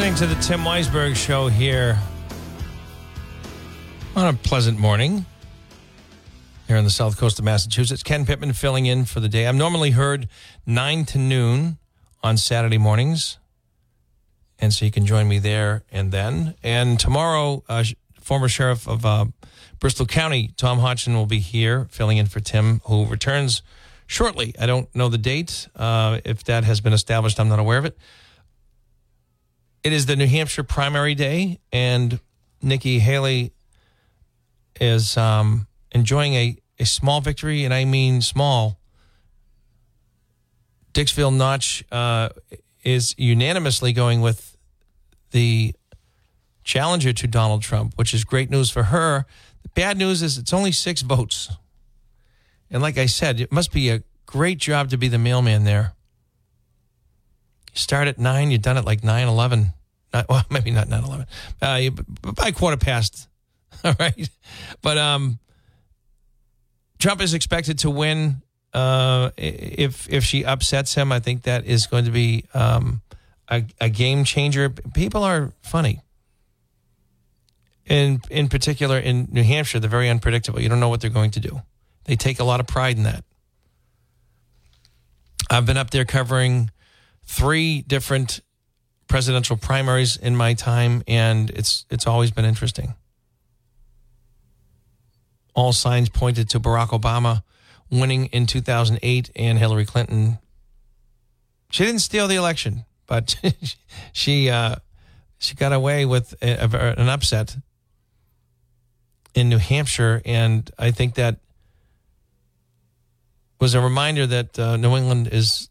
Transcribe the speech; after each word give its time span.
Listening 0.00 0.28
to 0.28 0.34
the 0.34 0.40
Tim 0.40 0.60
Weisberg 0.60 1.14
Show 1.14 1.48
here 1.48 1.98
on 4.16 4.28
a 4.28 4.32
pleasant 4.32 4.78
morning 4.78 5.26
here 6.66 6.78
on 6.78 6.84
the 6.84 6.90
south 6.90 7.18
coast 7.18 7.38
of 7.38 7.44
Massachusetts. 7.44 8.02
Ken 8.02 8.24
Pittman 8.24 8.54
filling 8.54 8.86
in 8.86 9.04
for 9.04 9.20
the 9.20 9.28
day. 9.28 9.46
I'm 9.46 9.58
normally 9.58 9.90
heard 9.90 10.26
9 10.64 11.04
to 11.04 11.18
noon 11.18 11.76
on 12.22 12.38
Saturday 12.38 12.78
mornings. 12.78 13.36
And 14.58 14.72
so 14.72 14.86
you 14.86 14.90
can 14.90 15.04
join 15.04 15.28
me 15.28 15.38
there 15.38 15.82
and 15.92 16.12
then. 16.12 16.54
And 16.62 16.98
tomorrow, 16.98 17.62
uh, 17.68 17.84
former 18.22 18.48
sheriff 18.48 18.88
of 18.88 19.04
uh, 19.04 19.26
Bristol 19.80 20.06
County, 20.06 20.50
Tom 20.56 20.78
Hodgson, 20.78 21.12
will 21.12 21.26
be 21.26 21.40
here 21.40 21.88
filling 21.90 22.16
in 22.16 22.24
for 22.24 22.40
Tim, 22.40 22.80
who 22.86 23.04
returns 23.04 23.60
shortly. 24.06 24.54
I 24.58 24.64
don't 24.64 24.88
know 24.94 25.10
the 25.10 25.18
date. 25.18 25.68
Uh, 25.76 26.20
if 26.24 26.42
that 26.44 26.64
has 26.64 26.80
been 26.80 26.94
established, 26.94 27.38
I'm 27.38 27.50
not 27.50 27.58
aware 27.58 27.76
of 27.76 27.84
it. 27.84 27.98
It 29.82 29.92
is 29.92 30.06
the 30.06 30.16
New 30.16 30.26
Hampshire 30.26 30.62
primary 30.62 31.14
day, 31.14 31.58
and 31.72 32.20
Nikki 32.60 32.98
Haley 32.98 33.52
is 34.78 35.16
um, 35.16 35.66
enjoying 35.92 36.34
a, 36.34 36.56
a 36.78 36.84
small 36.84 37.20
victory, 37.22 37.64
and 37.64 37.72
I 37.72 37.86
mean 37.86 38.20
small. 38.20 38.78
Dixville 40.92 41.34
Notch 41.34 41.82
uh, 41.90 42.28
is 42.84 43.14
unanimously 43.16 43.92
going 43.92 44.20
with 44.20 44.56
the 45.30 45.74
challenger 46.62 47.12
to 47.14 47.26
Donald 47.26 47.62
Trump, 47.62 47.94
which 47.96 48.12
is 48.12 48.24
great 48.24 48.50
news 48.50 48.70
for 48.70 48.84
her. 48.84 49.24
The 49.62 49.68
bad 49.70 49.96
news 49.96 50.20
is 50.20 50.36
it's 50.36 50.52
only 50.52 50.72
six 50.72 51.00
votes. 51.00 51.50
And 52.70 52.82
like 52.82 52.98
I 52.98 53.06
said, 53.06 53.40
it 53.40 53.50
must 53.50 53.72
be 53.72 53.88
a 53.88 54.02
great 54.26 54.58
job 54.58 54.90
to 54.90 54.98
be 54.98 55.08
the 55.08 55.18
mailman 55.18 55.64
there. 55.64 55.94
You 57.72 57.78
start 57.78 58.08
at 58.08 58.18
nine, 58.18 58.50
you've 58.50 58.62
done 58.62 58.76
it 58.76 58.84
like 58.84 59.04
9 59.04 59.28
11. 59.28 59.72
Not, 60.12 60.28
well, 60.28 60.44
maybe 60.50 60.70
not 60.70 60.88
9 60.88 61.04
11. 61.04 61.26
Uh, 61.62 61.90
by 62.32 62.52
quarter 62.52 62.76
past. 62.76 63.28
All 63.84 63.94
right. 63.98 64.28
But 64.82 64.98
um, 64.98 65.38
Trump 66.98 67.20
is 67.20 67.34
expected 67.34 67.78
to 67.80 67.90
win. 67.90 68.42
Uh, 68.72 69.30
if 69.36 70.08
if 70.08 70.22
she 70.22 70.44
upsets 70.44 70.94
him, 70.94 71.10
I 71.10 71.18
think 71.18 71.42
that 71.42 71.64
is 71.66 71.86
going 71.86 72.04
to 72.04 72.10
be 72.12 72.44
um, 72.54 73.00
a, 73.48 73.64
a 73.80 73.88
game 73.88 74.22
changer. 74.24 74.70
People 74.70 75.24
are 75.24 75.52
funny. 75.62 76.00
In 77.86 78.20
in 78.30 78.48
particular, 78.48 78.98
in 78.98 79.28
New 79.32 79.42
Hampshire, 79.42 79.80
they're 79.80 79.90
very 79.90 80.08
unpredictable. 80.08 80.60
You 80.60 80.68
don't 80.68 80.78
know 80.78 80.88
what 80.88 81.00
they're 81.00 81.10
going 81.10 81.32
to 81.32 81.40
do. 81.40 81.62
They 82.04 82.14
take 82.14 82.38
a 82.38 82.44
lot 82.44 82.60
of 82.60 82.68
pride 82.68 82.96
in 82.96 83.02
that. 83.04 83.24
I've 85.50 85.66
been 85.66 85.76
up 85.76 85.90
there 85.90 86.04
covering 86.04 86.70
three 87.30 87.82
different 87.82 88.40
presidential 89.06 89.56
primaries 89.56 90.16
in 90.16 90.34
my 90.34 90.52
time, 90.54 91.02
and 91.06 91.48
it's 91.50 91.86
it's 91.88 92.06
always 92.06 92.32
been 92.32 92.44
interesting. 92.44 92.94
All 95.54 95.72
signs 95.72 96.08
pointed 96.08 96.50
to 96.50 96.60
Barack 96.60 96.88
Obama 96.88 97.42
winning 97.88 98.26
in 98.26 98.46
2008 98.46 99.30
and 99.36 99.58
Hillary 99.58 99.86
Clinton. 99.86 100.38
She 101.70 101.84
didn't 101.84 102.00
steal 102.00 102.26
the 102.26 102.34
election, 102.36 102.84
but 103.06 103.36
she 104.12 104.50
uh, 104.50 104.76
she 105.38 105.54
got 105.54 105.72
away 105.72 106.04
with 106.06 106.34
a, 106.42 106.64
a- 106.64 106.94
an 107.00 107.08
upset 107.08 107.56
in 109.34 109.48
New 109.48 109.58
Hampshire, 109.58 110.20
and 110.24 110.68
I 110.78 110.90
think 110.90 111.14
that 111.14 111.38
was 113.60 113.74
a 113.74 113.80
reminder 113.80 114.26
that 114.26 114.58
uh, 114.58 114.76
New 114.76 114.96
England 114.96 115.28
is 115.30 115.69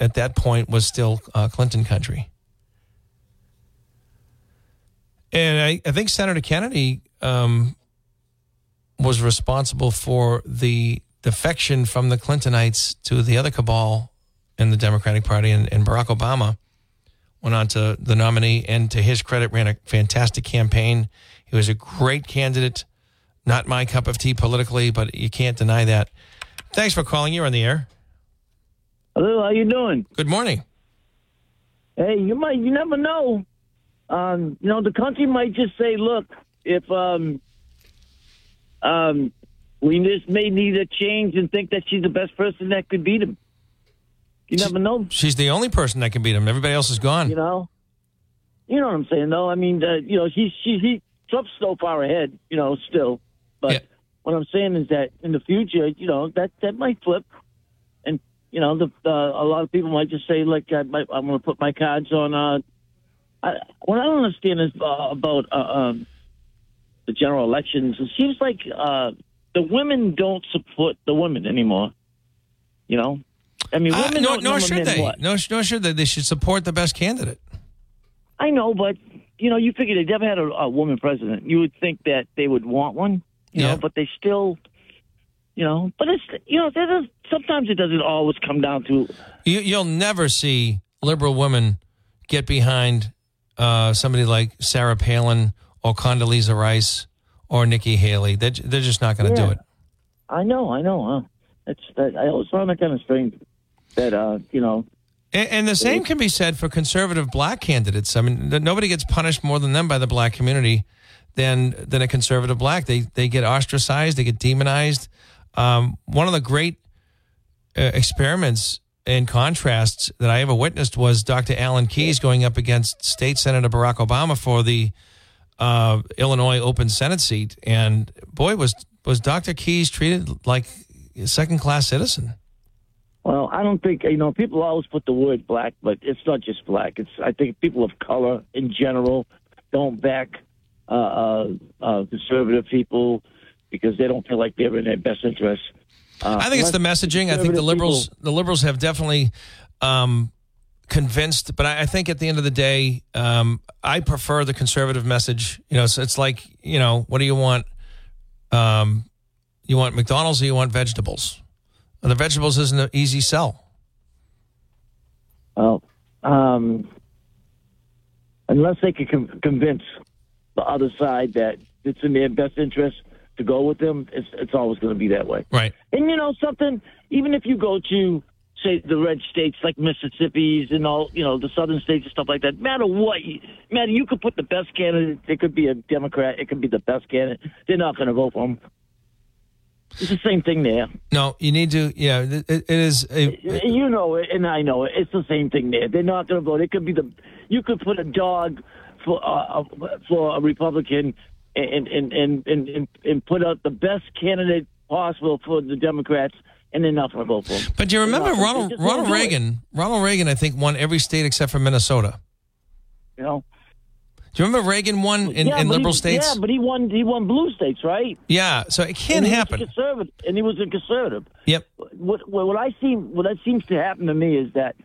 at 0.00 0.14
that 0.14 0.34
point 0.34 0.68
was 0.68 0.86
still 0.86 1.20
uh, 1.34 1.48
Clinton 1.48 1.84
country. 1.84 2.30
And 5.32 5.60
I, 5.60 5.88
I 5.88 5.92
think 5.92 6.08
Senator 6.08 6.40
Kennedy 6.40 7.02
um, 7.22 7.76
was 8.98 9.22
responsible 9.22 9.90
for 9.90 10.42
the 10.44 11.02
defection 11.22 11.84
from 11.84 12.08
the 12.08 12.16
Clintonites 12.16 12.96
to 13.04 13.22
the 13.22 13.36
other 13.36 13.50
cabal 13.50 14.12
in 14.58 14.70
the 14.70 14.76
Democratic 14.76 15.24
Party, 15.24 15.50
and, 15.50 15.72
and 15.72 15.86
Barack 15.86 16.06
Obama 16.06 16.58
went 17.42 17.54
on 17.54 17.68
to 17.68 17.96
the 18.00 18.16
nominee, 18.16 18.64
and 18.68 18.90
to 18.90 19.00
his 19.00 19.22
credit, 19.22 19.52
ran 19.52 19.66
a 19.66 19.76
fantastic 19.84 20.44
campaign. 20.44 21.08
He 21.46 21.56
was 21.56 21.68
a 21.68 21.74
great 21.74 22.26
candidate. 22.26 22.84
Not 23.46 23.66
my 23.66 23.86
cup 23.86 24.06
of 24.06 24.18
tea 24.18 24.34
politically, 24.34 24.90
but 24.90 25.14
you 25.14 25.30
can't 25.30 25.56
deny 25.56 25.84
that. 25.86 26.10
Thanks 26.72 26.94
for 26.94 27.02
calling. 27.02 27.32
You're 27.32 27.46
on 27.46 27.52
the 27.52 27.64
air. 27.64 27.88
Hello, 29.14 29.42
how 29.42 29.50
you 29.50 29.64
doing? 29.64 30.06
Good 30.16 30.28
morning. 30.28 30.62
Hey, 31.96 32.16
you 32.18 32.34
might 32.34 32.58
you 32.58 32.70
never 32.70 32.96
know. 32.96 33.44
Um, 34.08 34.56
you 34.60 34.68
know, 34.68 34.82
the 34.82 34.92
country 34.92 35.26
might 35.26 35.52
just 35.52 35.76
say, 35.78 35.96
look, 35.96 36.26
if 36.64 36.88
um 36.90 37.40
um 38.82 39.32
we 39.80 39.98
just 40.00 40.28
may 40.28 40.50
need 40.50 40.76
a 40.76 40.86
change 40.86 41.34
and 41.36 41.50
think 41.50 41.70
that 41.70 41.82
she's 41.88 42.02
the 42.02 42.08
best 42.08 42.36
person 42.36 42.70
that 42.70 42.88
could 42.88 43.02
beat 43.04 43.22
him. 43.22 43.36
You 44.48 44.58
never 44.58 44.78
know, 44.80 45.06
She's 45.10 45.36
the 45.36 45.50
only 45.50 45.68
person 45.68 46.00
that 46.00 46.10
can 46.10 46.22
beat 46.22 46.34
him. 46.34 46.48
Everybody 46.48 46.74
else 46.74 46.90
is 46.90 46.98
gone. 46.98 47.30
you 47.30 47.36
know. 47.36 47.68
You 48.66 48.80
know 48.80 48.86
what 48.86 48.94
I'm 48.94 49.06
saying, 49.10 49.30
though. 49.30 49.48
I 49.50 49.54
mean, 49.56 49.82
uh, 49.82 49.96
you 50.04 50.16
know, 50.16 50.28
he's 50.32 50.52
she 50.64 50.78
he 50.80 51.02
Trump's 51.28 51.50
so 51.60 51.76
far 51.80 52.02
ahead, 52.02 52.38
you 52.50 52.56
know, 52.56 52.76
still. 52.88 53.20
But 53.60 53.72
Yeah. 53.72 53.78
what 54.22 54.34
I'm 54.34 54.44
saying 54.52 54.74
is 54.76 54.88
that 54.88 55.10
in 55.22 55.32
the 55.32 55.40
future, 55.40 55.88
you 55.88 56.06
know, 56.06 56.28
that 56.30 56.50
that 56.62 56.76
might 56.76 56.98
flip, 57.02 57.24
you 58.50 58.60
know, 58.60 58.76
the 58.76 58.90
uh, 59.04 59.10
a 59.10 59.44
lot 59.44 59.62
of 59.62 59.70
people 59.72 59.90
might 59.90 60.08
just 60.08 60.26
say 60.28 60.44
like, 60.44 60.64
I 60.72 60.82
might, 60.82 61.06
I'm 61.12 61.26
going 61.26 61.38
to 61.38 61.44
put 61.44 61.60
my 61.60 61.72
cards 61.72 62.12
on. 62.12 62.34
Uh, 62.34 62.58
I, 63.42 63.52
what 63.84 63.98
I 64.00 64.04
don't 64.04 64.24
understand 64.24 64.60
is 64.60 64.70
uh, 64.80 65.08
about 65.10 65.46
uh, 65.52 65.56
um, 65.56 66.06
the 67.06 67.12
general 67.12 67.44
elections. 67.44 67.96
It 67.98 68.08
seems 68.18 68.36
like 68.40 68.60
uh, 68.76 69.12
the 69.54 69.62
women 69.62 70.14
don't 70.14 70.44
support 70.52 70.96
the 71.06 71.14
women 71.14 71.46
anymore. 71.46 71.92
You 72.88 72.98
know, 72.98 73.20
I 73.72 73.78
mean, 73.78 73.94
Uh, 73.94 74.02
women 74.08 74.22
no, 74.22 74.28
don't 74.34 74.42
nor 74.44 74.52
know 74.54 74.58
should 74.66 74.84
they. 74.84 75.00
what. 75.00 75.20
No, 75.20 75.36
nor 75.50 75.62
should 75.62 75.82
they. 75.82 75.92
They 75.92 76.04
should 76.04 76.26
support 76.26 76.64
the 76.64 76.72
best 76.72 76.94
candidate. 76.96 77.38
I 78.38 78.50
know, 78.50 78.74
but 78.74 78.96
you 79.38 79.48
know, 79.48 79.56
you 79.56 79.72
figure 79.72 79.94
they 79.94 80.04
never 80.10 80.26
had 80.28 80.38
a, 80.38 80.42
a 80.42 80.68
woman 80.68 80.98
president. 80.98 81.44
You 81.48 81.60
would 81.60 81.72
think 81.80 82.00
that 82.04 82.26
they 82.36 82.46
would 82.48 82.64
want 82.64 82.94
one, 82.94 83.22
you 83.52 83.62
Yeah. 83.62 83.68
know, 83.72 83.76
but 83.78 83.94
they 83.94 84.08
still, 84.18 84.58
you 85.60 85.66
know, 85.66 85.92
but 85.98 86.08
it's 86.08 86.22
you 86.46 86.58
know, 86.58 86.70
there's 86.74 87.06
sometimes 87.30 87.68
it 87.68 87.74
doesn't 87.74 88.00
always 88.00 88.34
come 88.38 88.62
down 88.62 88.82
to 88.84 89.06
You, 89.44 89.60
you'll 89.60 89.84
never 89.84 90.30
see 90.30 90.80
liberal 91.02 91.34
women 91.34 91.76
get 92.28 92.46
behind 92.46 93.12
uh, 93.58 93.92
somebody 93.92 94.24
like 94.24 94.52
Sarah 94.60 94.96
Palin 94.96 95.52
or 95.84 95.92
Condoleezza 95.92 96.58
Rice 96.58 97.06
or 97.50 97.66
Nikki 97.66 97.96
Haley. 97.96 98.36
They're, 98.36 98.52
they're 98.52 98.80
just 98.80 99.02
not 99.02 99.18
going 99.18 99.34
to 99.34 99.36
do 99.36 99.50
it. 99.50 99.58
I 100.30 100.44
know, 100.44 100.72
I 100.72 100.80
know. 100.80 101.04
Huh? 101.04 101.28
It's 101.66 101.82
that 101.94 102.16
I 102.16 102.28
always 102.28 102.48
find 102.48 102.70
that 102.70 102.80
kind 102.80 102.94
of 102.94 103.00
strange 103.02 103.34
that 103.96 104.14
uh, 104.14 104.38
you 104.52 104.62
know, 104.62 104.86
And, 105.30 105.48
and 105.50 105.68
the 105.68 105.76
same 105.76 106.04
can 106.04 106.16
be 106.16 106.28
said 106.28 106.56
for 106.56 106.70
conservative 106.70 107.30
black 107.30 107.60
candidates. 107.60 108.16
I 108.16 108.22
mean, 108.22 108.48
nobody 108.48 108.88
gets 108.88 109.04
punished 109.04 109.44
more 109.44 109.58
than 109.58 109.74
them 109.74 109.88
by 109.88 109.98
the 109.98 110.06
black 110.06 110.32
community 110.32 110.86
than 111.34 111.74
than 111.76 112.00
a 112.00 112.08
conservative 112.08 112.56
black. 112.56 112.86
They 112.86 113.00
they 113.12 113.28
get 113.28 113.44
ostracized, 113.44 114.16
they 114.16 114.24
get 114.24 114.38
demonized. 114.38 115.08
Um, 115.54 115.96
one 116.04 116.26
of 116.26 116.32
the 116.32 116.40
great 116.40 116.78
uh, 117.76 117.90
experiments 117.94 118.80
and 119.06 119.26
contrasts 119.26 120.12
that 120.18 120.30
I 120.30 120.40
ever 120.40 120.54
witnessed 120.54 120.96
was 120.96 121.22
Dr. 121.22 121.54
Alan 121.56 121.86
Keyes 121.86 122.18
going 122.18 122.44
up 122.44 122.56
against 122.56 123.04
State 123.04 123.38
Senator 123.38 123.68
Barack 123.68 123.96
Obama 123.96 124.36
for 124.36 124.62
the 124.62 124.90
uh, 125.58 126.02
Illinois 126.16 126.58
open 126.58 126.88
Senate 126.88 127.20
seat, 127.20 127.56
and 127.62 128.12
boy, 128.32 128.56
was 128.56 128.74
was 129.04 129.20
Dr. 129.20 129.54
Keyes 129.54 129.90
treated 129.90 130.46
like 130.46 130.66
a 131.16 131.26
second 131.26 131.58
class 131.58 131.86
citizen. 131.86 132.34
Well, 133.24 133.50
I 133.52 133.62
don't 133.62 133.82
think 133.82 134.02
you 134.04 134.16
know. 134.16 134.32
People 134.32 134.62
always 134.62 134.86
put 134.86 135.04
the 135.04 135.12
word 135.12 135.46
black, 135.46 135.74
but 135.82 135.98
it's 136.00 136.20
not 136.26 136.40
just 136.40 136.64
black. 136.64 136.94
It's 136.98 137.10
I 137.22 137.32
think 137.32 137.60
people 137.60 137.84
of 137.84 137.90
color 137.98 138.42
in 138.54 138.72
general 138.72 139.26
don't 139.72 140.00
back 140.00 140.30
uh, 140.88 140.94
uh, 140.94 141.48
uh, 141.82 142.04
conservative 142.06 142.64
people 142.70 143.22
because 143.70 143.96
they 143.98 144.06
don't 144.06 144.26
feel 144.26 144.38
like 144.38 144.56
they're 144.56 144.76
in 144.76 144.84
their 144.84 144.96
best 144.96 145.24
interest. 145.24 145.62
Uh, 146.22 146.36
I 146.40 146.50
think 146.50 146.60
it's 146.60 146.70
the 146.70 146.78
messaging. 146.78 147.32
I 147.32 147.38
think 147.38 147.54
the 147.54 147.62
liberals, 147.62 148.08
people- 148.08 148.24
the 148.24 148.32
liberals 148.32 148.62
have 148.62 148.78
definitely 148.78 149.30
um, 149.80 150.32
convinced. 150.88 151.56
But 151.56 151.66
I, 151.66 151.80
I 151.82 151.86
think 151.86 152.08
at 152.08 152.18
the 152.18 152.28
end 152.28 152.36
of 152.38 152.44
the 152.44 152.50
day, 152.50 153.02
um, 153.14 153.60
I 153.82 154.00
prefer 154.00 154.44
the 154.44 154.52
conservative 154.52 155.06
message. 155.06 155.60
You 155.70 155.78
know, 155.78 155.86
so 155.86 156.02
it's 156.02 156.18
like 156.18 156.44
you 156.62 156.78
know, 156.78 157.04
what 157.08 157.18
do 157.18 157.24
you 157.24 157.34
want? 157.34 157.64
Um, 158.52 159.04
you 159.64 159.76
want 159.76 159.94
McDonald's 159.94 160.42
or 160.42 160.44
you 160.44 160.54
want 160.54 160.72
vegetables? 160.72 161.40
And 162.02 162.10
the 162.10 162.16
vegetables 162.16 162.58
isn't 162.58 162.78
an 162.78 162.90
easy 162.92 163.20
sell. 163.20 163.64
Well, 165.56 165.82
um, 166.22 166.88
unless 168.48 168.76
they 168.82 168.92
can 168.92 169.06
con- 169.06 169.40
convince 169.42 169.82
the 170.56 170.62
other 170.62 170.90
side 170.98 171.34
that 171.34 171.58
it's 171.84 171.98
in 172.02 172.12
their 172.12 172.28
best 172.28 172.58
interest 172.58 172.96
to 173.40 173.44
go 173.44 173.62
with 173.62 173.78
them, 173.78 174.06
it's, 174.12 174.28
it's 174.34 174.54
always 174.54 174.78
going 174.78 174.94
to 174.94 174.98
be 174.98 175.08
that 175.08 175.26
way. 175.26 175.44
Right. 175.50 175.72
And 175.92 176.08
you 176.10 176.16
know 176.16 176.34
something, 176.42 176.80
even 177.10 177.34
if 177.34 177.42
you 177.44 177.56
go 177.56 177.80
to 177.90 178.22
say 178.62 178.82
the 178.86 178.98
red 178.98 179.18
states 179.30 179.56
like 179.64 179.78
Mississippi's 179.78 180.68
and 180.70 180.86
all, 180.86 181.10
you 181.14 181.24
know, 181.24 181.38
the 181.38 181.48
southern 181.56 181.80
states 181.80 182.04
and 182.04 182.12
stuff 182.12 182.26
like 182.28 182.42
that, 182.42 182.60
matter 182.60 182.86
what, 182.86 183.22
you, 183.22 183.40
matter 183.70 183.90
you 183.90 184.06
could 184.06 184.20
put 184.20 184.36
the 184.36 184.42
best 184.42 184.74
candidate. 184.76 185.18
It 185.26 185.40
could 185.40 185.54
be 185.54 185.66
a 185.66 185.74
Democrat. 185.74 186.38
It 186.38 186.48
could 186.48 186.60
be 186.60 186.68
the 186.68 186.78
best 186.78 187.08
candidate. 187.08 187.40
They're 187.66 187.78
not 187.78 187.96
going 187.96 188.08
to 188.08 188.12
vote 188.12 188.34
for 188.34 188.44
him. 188.44 188.60
It's 189.92 190.10
the 190.10 190.20
same 190.24 190.42
thing 190.42 190.62
there. 190.62 190.86
No, 191.10 191.36
you 191.40 191.50
need 191.50 191.72
to. 191.72 191.92
Yeah, 191.96 192.20
it, 192.20 192.48
it 192.48 192.70
is. 192.70 193.06
A, 193.10 193.36
You 193.64 193.88
know 193.88 194.14
it, 194.14 194.28
and 194.32 194.46
I 194.46 194.62
know 194.62 194.84
it. 194.84 194.92
It's 194.94 195.10
the 195.10 195.24
same 195.28 195.50
thing 195.50 195.72
there. 195.72 195.88
They're 195.88 196.04
not 196.04 196.28
going 196.28 196.40
to 196.40 196.44
vote. 196.44 196.60
It 196.60 196.70
could 196.70 196.84
be 196.84 196.92
the. 196.92 197.10
You 197.48 197.64
could 197.64 197.80
put 197.80 197.98
a 197.98 198.04
dog 198.04 198.62
for 199.04 199.20
uh, 199.24 199.64
for 200.08 200.36
a 200.36 200.40
Republican 200.40 201.14
and 201.64 201.88
and, 201.88 202.12
and 202.12 202.46
and 202.46 202.88
and 203.04 203.24
put 203.24 203.44
out 203.44 203.62
the 203.62 203.70
best 203.70 204.04
candidate 204.20 204.66
possible 204.88 205.40
for 205.44 205.60
the 205.62 205.76
Democrats, 205.76 206.34
and 206.72 206.82
going 206.82 206.94
to 206.96 207.24
vote 207.24 207.46
for 207.46 207.52
him. 207.54 207.72
but 207.76 207.88
do 207.88 207.96
you 207.96 208.02
remember. 208.02 208.34
They 208.34 208.40
Ronald 208.40 208.74
Ronald 208.78 209.10
Reagan? 209.10 209.60
Ronald 209.72 210.04
Reagan, 210.04 210.28
I 210.28 210.34
think, 210.34 210.56
won 210.56 210.76
every 210.76 210.98
state 210.98 211.26
except 211.26 211.52
for 211.52 211.58
Minnesota. 211.58 212.20
You 213.16 213.24
know. 213.24 213.44
Do 214.32 214.44
you 214.44 214.46
remember 214.46 214.68
Reagan 214.68 215.02
won 215.02 215.32
in, 215.32 215.48
yeah, 215.48 215.60
in 215.60 215.68
liberal 215.68 215.92
he, 215.92 215.98
states? 215.98 216.34
Yeah, 216.34 216.40
but 216.40 216.48
he 216.50 216.60
won. 216.60 216.88
He 216.88 217.02
won 217.02 217.26
blue 217.26 217.50
states, 217.52 217.82
right? 217.82 218.16
Yeah, 218.28 218.64
so 218.68 218.84
it 218.84 218.94
can 218.94 219.18
And 219.18 219.24
was 219.24 219.32
a 219.32 219.34
happen. 219.34 219.58
conservative, 219.58 220.14
and 220.24 220.36
he 220.36 220.42
was 220.42 220.60
a 220.60 220.70
conservative. 220.70 221.26
Yep. 221.46 221.66
What, 221.96 222.28
what 222.28 222.46
what 222.46 222.56
I 222.56 222.70
see, 222.80 222.94
what 222.94 223.24
that 223.24 223.38
seems 223.44 223.64
to 223.66 223.74
happen 223.74 224.06
to 224.06 224.14
me 224.14 224.36
is 224.36 224.52
that 224.54 224.76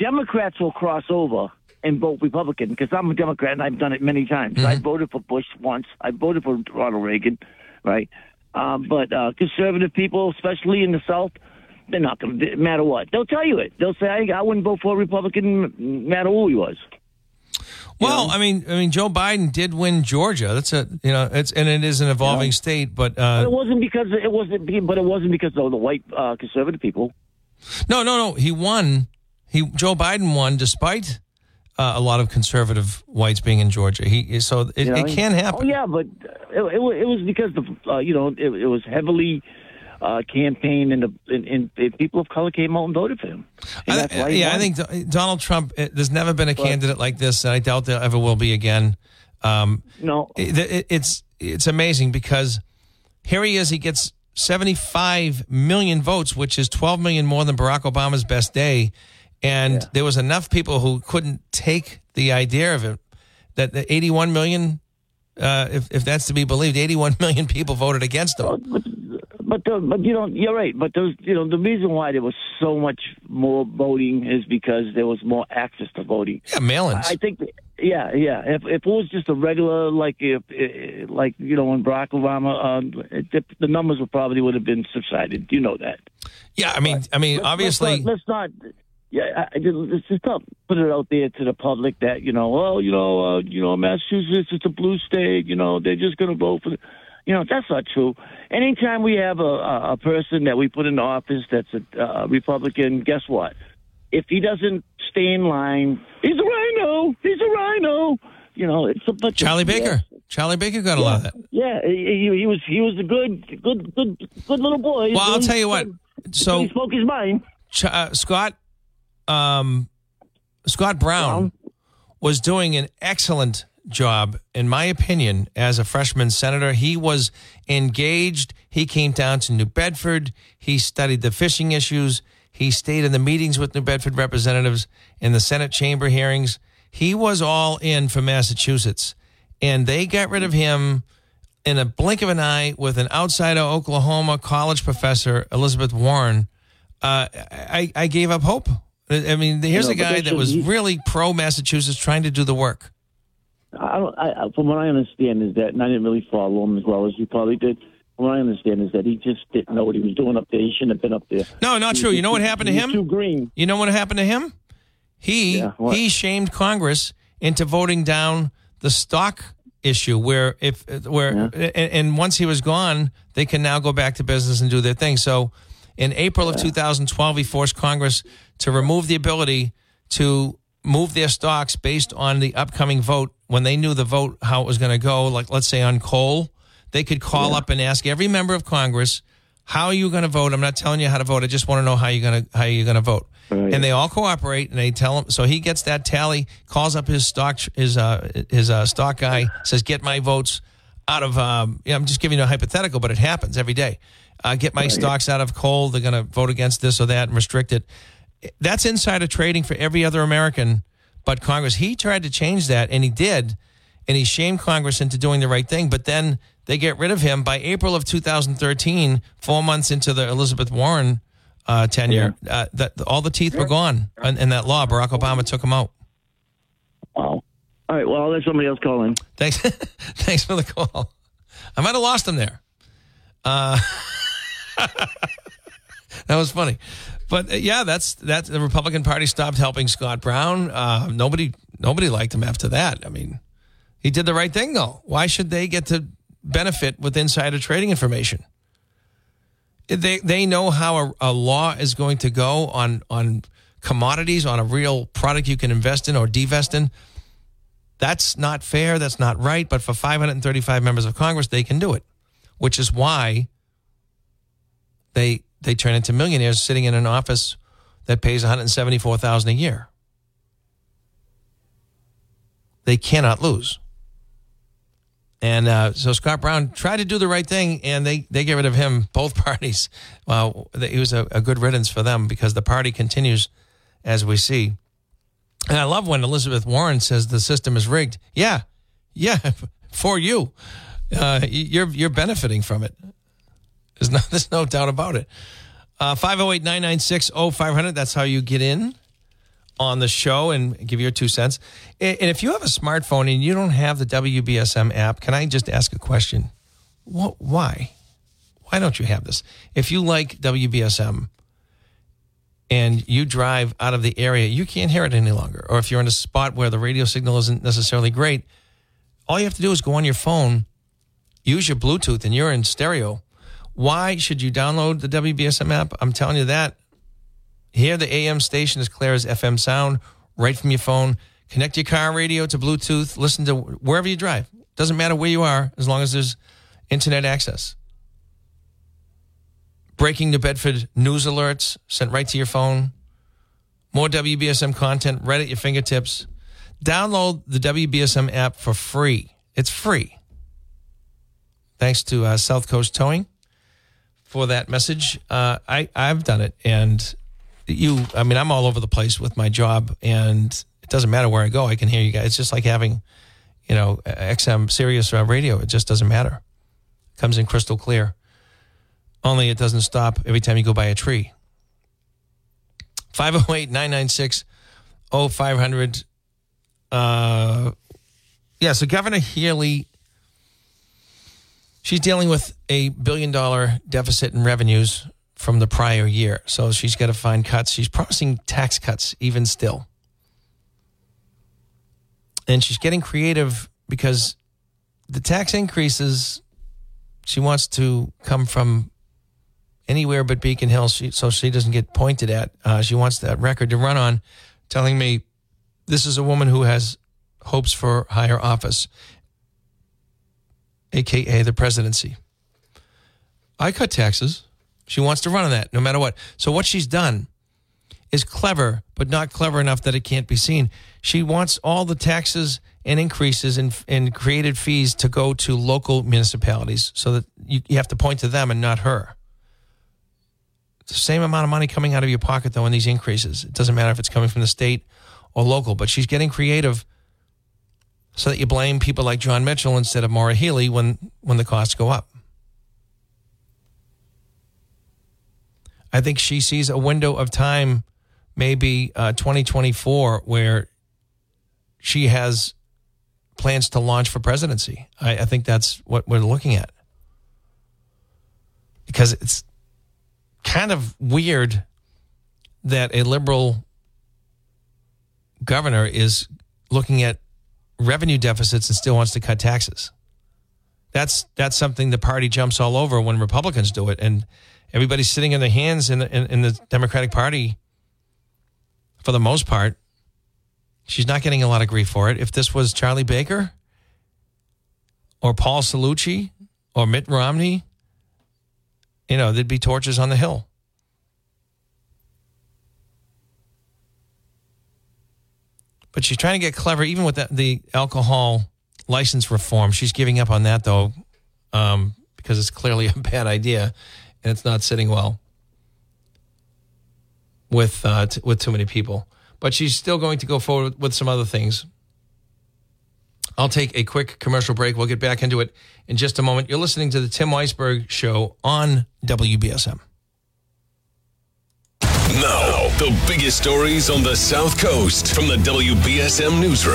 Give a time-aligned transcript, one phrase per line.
[0.00, 1.48] Democrats will cross over
[1.84, 4.64] and vote Republican because I'm a Democrat and I've done it many times.
[4.64, 5.86] I voted for Bush once.
[6.00, 7.38] I voted for Ronald Reagan,
[7.84, 8.08] right?
[8.54, 11.32] Um, but uh, conservative people, especially in the South,
[11.88, 13.08] they're not going to matter what.
[13.10, 13.72] They'll tell you it.
[13.78, 16.76] They'll say I, I wouldn't vote for a Republican, no matter who he was.
[18.00, 20.54] Well, I mean, I mean, Joe Biden did win Georgia.
[20.54, 23.50] That's a you know, it's and it is an evolving state, but But uh, it
[23.50, 24.66] wasn't because it wasn't.
[24.86, 27.12] But it wasn't because of the white uh, conservative people.
[27.88, 28.32] no, no, no.
[28.34, 29.06] He won.
[29.48, 31.20] He Joe Biden won despite
[31.78, 34.08] uh, a lot of conservative whites being in Georgia.
[34.08, 34.96] He so it, You know?
[35.04, 35.60] it can happen.
[35.62, 36.06] Oh yeah, but
[36.50, 39.42] it, it, it was because the uh, you know it, it was heavily
[40.00, 43.28] uh, campaigned and, the, and, and the people of color came out and voted for
[43.28, 43.46] him.
[43.88, 45.72] I that's th- why he yeah, I think Donald Trump.
[45.78, 48.52] uh there's never been a candidate like this, and I doubt there ever will be
[48.52, 48.96] again.
[49.42, 50.30] Um, no.
[50.36, 52.60] it, it- it's it's amazing because
[53.24, 53.70] here he is.
[53.70, 58.92] He gets 75 million votes, which is 12 million more than Barack Obama's best day.
[59.42, 63.00] And there was enough people who couldn't take the idea of it
[63.56, 64.80] that the 81 million,
[65.38, 68.46] uh, if, if that's to be believed, 81 million people voted against him.
[68.46, 68.82] But
[69.52, 70.76] but, the, but you know you're right.
[70.78, 74.84] But those you know the reason why there was so much more voting is because
[74.94, 76.40] there was more access to voting.
[76.50, 77.06] Yeah, mail-ins.
[77.10, 77.40] I think,
[77.78, 78.42] yeah, yeah.
[78.46, 82.10] If if it was just a regular, like if eh, like you know when Barack
[82.10, 85.48] Obama, um, it, the numbers would probably would have been subsided.
[85.50, 86.00] You know that.
[86.56, 88.50] yeah, I mean, I mean, obviously, let's not.
[88.62, 88.72] Let's not
[89.12, 92.22] yeah, I, I just, let's just not put it out there to the public that
[92.22, 95.46] you know, well, you know, uh, you know, Massachusetts is a blue state.
[95.46, 96.70] You know, they're just going to vote for.
[96.70, 96.78] The,
[97.26, 98.14] you know, that's not true.
[98.50, 102.26] Anytime we have a, a, a person that we put in office that's a uh,
[102.26, 103.52] Republican, guess what?
[104.10, 107.14] If he doesn't stay in line, he's a rhino.
[107.22, 108.16] He's a rhino.
[108.54, 110.02] You know, it's a bunch Charlie of Baker.
[110.28, 111.34] Charlie Baker got a lot of that.
[111.50, 115.12] Yeah, he, he, he was he was a good good good good little boy.
[115.12, 115.86] Well, I'll tell you what.
[116.30, 117.42] So he spoke his mind.
[117.70, 118.56] Ch- uh, Scott,
[119.32, 119.88] um,
[120.66, 121.52] Scott Brown
[122.20, 126.72] was doing an excellent job, in my opinion, as a freshman senator.
[126.72, 127.32] He was
[127.68, 128.54] engaged.
[128.70, 130.32] He came down to New Bedford.
[130.58, 132.22] He studied the fishing issues.
[132.52, 134.86] He stayed in the meetings with New Bedford representatives
[135.20, 136.58] in the Senate chamber hearings.
[136.90, 139.14] He was all in for Massachusetts,
[139.60, 141.02] and they got rid of him
[141.64, 146.48] in a blink of an eye with an outside of Oklahoma college professor, Elizabeth Warren,
[147.00, 148.68] uh, I, I gave up hope.
[149.10, 152.54] I mean, here's No, a guy that was really pro Massachusetts trying to do the
[152.54, 152.92] work.
[153.78, 154.14] I don't.
[154.18, 157.06] I, from what I understand is that, and I didn't really follow him as well
[157.06, 157.78] as you probably did.
[158.16, 160.46] From what I understand is that he just didn't know what he was doing up
[160.50, 160.60] there.
[160.60, 161.44] He shouldn't have been up there.
[161.62, 162.10] No, not He- true.
[162.10, 162.92] You know what he- happened to he was him?
[162.92, 163.50] Too green.
[163.56, 164.52] You know what happened to him?
[165.18, 169.42] He Yeah, he shamed Congress into voting down the stock
[169.82, 174.16] issue where if where and, and once he was gone, they can now go back
[174.16, 175.16] to business and do their thing.
[175.16, 175.50] So
[175.96, 178.22] in April of 2012, he forced Congress
[178.58, 179.72] to remove the ability
[180.10, 184.62] to move their stocks based on the upcoming vote when they knew the vote how
[184.62, 185.28] it was going to go.
[185.28, 186.50] Like let's say on coal
[186.90, 189.22] they could call up and ask every member of congress
[189.64, 190.52] how are you going to vote?
[190.52, 191.44] I'm not telling you how to vote.
[191.44, 193.74] I just want to know how you're going to how you're going to vote Right.
[193.74, 197.06] and they all cooperate and they tell him so he gets that tally calls up
[197.06, 200.62] his stock his uh his uh stock guy says get my votes
[201.06, 203.98] out of um yeah, i'm just giving you a hypothetical but it happens every day.
[204.44, 205.88] Uh, get my stocks out of coal.
[205.90, 207.84] They're going to vote against this or that and restrict it
[208.60, 210.82] that's insider trading for every other American
[211.24, 211.76] but Congress.
[211.76, 213.56] He tried to change that, and he did,
[214.08, 215.88] and he shamed Congress into doing the right thing.
[215.88, 220.28] But then they get rid of him by April of 2013, four months into the
[220.28, 221.20] Elizabeth Warren
[221.66, 222.34] uh, tenure.
[222.48, 224.86] Uh, that all the teeth were gone in, in that law.
[224.86, 225.90] Barack Obama took them out.
[227.14, 227.42] Wow.
[227.88, 228.08] All right.
[228.08, 229.14] Well, I'll let somebody else call in.
[229.36, 231.12] Thanks, thanks for the call.
[231.76, 232.60] I might have lost him there.
[233.44, 233.78] Uh,
[234.76, 236.78] that was funny,
[237.32, 238.44] but uh, yeah, that's that.
[238.44, 240.70] The Republican Party stopped helping Scott Brown.
[240.70, 243.06] Uh, nobody, nobody liked him after that.
[243.06, 243.40] I mean,
[243.98, 245.00] he did the right thing though.
[245.06, 246.04] Why should they get to
[246.44, 248.44] benefit with insider trading information?
[249.86, 253.44] They they know how a, a law is going to go on on
[253.80, 256.90] commodities on a real product you can invest in or divest in.
[257.96, 258.98] That's not fair.
[258.98, 259.66] That's not right.
[259.66, 262.04] But for 535 members of Congress, they can do it,
[262.58, 263.48] which is why
[265.14, 267.56] they they turn into millionaires sitting in an office
[268.06, 269.88] that pays 174,000 a year.
[272.84, 273.78] They cannot lose.
[275.40, 278.54] And uh, so Scott Brown tried to do the right thing, and they, they get
[278.54, 279.08] rid of him.
[279.12, 279.88] Both parties.
[280.26, 283.48] Well, it was a, a good riddance for them because the party continues,
[284.04, 284.74] as we see.
[285.68, 288.18] And I love when Elizabeth Warren says the system is rigged.
[288.34, 288.62] Yeah,
[289.14, 289.38] yeah,
[289.92, 290.52] for you,
[291.16, 292.96] uh, you're you're benefiting from it.
[294.02, 295.28] There's no there's no doubt about it.
[296.00, 298.94] Uh, 508-996-0500, That's how you get in
[299.78, 301.60] on the show and give your two cents.
[302.00, 305.46] And if you have a smartphone and you don't have the WBSM app, can I
[305.46, 306.50] just ask a question?
[307.04, 307.36] What?
[307.40, 307.92] Why?
[308.64, 309.44] Why don't you have this?
[309.76, 311.28] If you like WBSM
[312.68, 315.64] and you drive out of the area, you can't hear it any longer.
[315.68, 318.42] Or if you're in a spot where the radio signal isn't necessarily great,
[319.28, 320.66] all you have to do is go on your phone,
[321.44, 323.22] use your Bluetooth, and you're in stereo.
[323.74, 325.94] Why should you download the WBSM app?
[326.00, 326.76] I'm telling you that.
[327.72, 330.00] Hear the AM station as clear as FM sound
[330.36, 331.16] right from your phone.
[331.48, 333.16] Connect your car radio to Bluetooth.
[333.16, 334.48] Listen to wherever you drive.
[334.76, 336.36] Doesn't matter where you are as long as there's
[336.90, 337.76] internet access.
[339.96, 342.92] Breaking New Bedford news alerts sent right to your phone.
[343.94, 346.26] More WBSM content right at your fingertips.
[346.84, 349.36] Download the WBSM app for free.
[349.54, 350.18] It's free.
[351.78, 353.26] Thanks to uh, South Coast Towing
[354.32, 355.20] for that message.
[355.28, 357.14] Uh, I I've done it, and
[357.66, 358.02] you.
[358.14, 360.50] I mean, I'm all over the place with my job, and
[360.82, 361.66] it doesn't matter where I go.
[361.66, 362.28] I can hear you guys.
[362.28, 363.02] It's just like having,
[363.68, 365.58] you know, XM Sirius radio.
[365.58, 366.40] It just doesn't matter.
[367.18, 368.14] comes in crystal clear.
[369.22, 371.30] Only it doesn't stop every time you go by a tree.
[373.12, 374.44] 508 996
[375.12, 376.04] 0500.
[376.90, 377.72] Uh,
[378.60, 379.86] yeah, so Governor Healey,
[381.82, 386.40] she's dealing with a billion dollar deficit in revenues from the prior year.
[386.46, 387.70] So she's got to find cuts.
[387.72, 389.88] She's promising tax cuts even still.
[392.48, 394.36] And she's getting creative because
[395.08, 396.42] the tax increases
[397.24, 398.90] she wants to come from
[399.88, 402.50] anywhere but Beacon Hill, she, so she doesn't get pointed at.
[402.64, 404.20] Uh, she wants that record to run on,
[404.68, 405.22] telling me
[405.86, 406.98] this is a woman who has
[407.42, 408.88] hopes for higher office,
[410.92, 412.16] aka the presidency.
[413.58, 414.42] I cut taxes.
[414.86, 416.16] She wants to run on that no matter what.
[416.36, 417.28] So what she's done
[418.10, 420.70] is clever, but not clever enough that it can't be seen.
[421.00, 426.02] She wants all the taxes and increases and and created fees to go to local
[426.02, 429.14] municipalities so that you, you have to point to them and not her.
[430.88, 433.44] The same amount of money coming out of your pocket though in these increases.
[433.44, 434.84] It doesn't matter if it's coming from the state
[435.32, 436.84] or local, but she's getting creative
[438.14, 441.44] so that you blame people like Jon Mitchell instead of Maura Healey when, when the
[441.44, 442.08] costs go up.
[445.92, 447.84] I think she sees a window of time,
[448.34, 450.68] maybe uh, 2024, where
[451.78, 452.54] she has
[453.36, 454.88] plans to launch for presidency.
[455.00, 456.70] I, I think that's what we're looking at.
[458.86, 459.44] Because it's
[460.44, 461.64] kind of weird
[462.64, 463.64] that a liberal
[465.44, 466.28] governor is
[466.70, 467.18] looking at
[467.82, 469.90] revenue deficits and still wants to cut taxes.
[470.92, 474.26] That's that's something the party jumps all over when Republicans do it, and
[474.72, 477.56] everybody's sitting in their hands in, in, in the Democratic Party.
[479.02, 479.78] For the most part,
[480.84, 482.20] she's not getting a lot of grief for it.
[482.20, 483.52] If this was Charlie Baker
[485.20, 486.30] or Paul Cellucci
[486.74, 487.64] or Mitt Romney,
[489.08, 490.46] you know, there'd be torches on the hill.
[495.92, 498.50] But she's trying to get clever, even with the, the alcohol
[498.88, 499.72] license reform.
[499.72, 500.92] She's giving up on that, though,
[501.52, 503.74] um, because it's clearly a bad idea
[504.24, 505.20] and it's not sitting well
[507.50, 509.06] with uh, t- with too many people.
[509.40, 511.66] But she's still going to go forward with some other things.
[513.36, 514.76] I'll take a quick commercial break.
[514.76, 515.54] We'll get back into it
[515.88, 516.48] in just a moment.
[516.48, 519.80] You're listening to the Tim Weisberg Show on WBSM.
[522.20, 526.70] Now, the biggest stories on the South Coast from the WBSM Newsroom.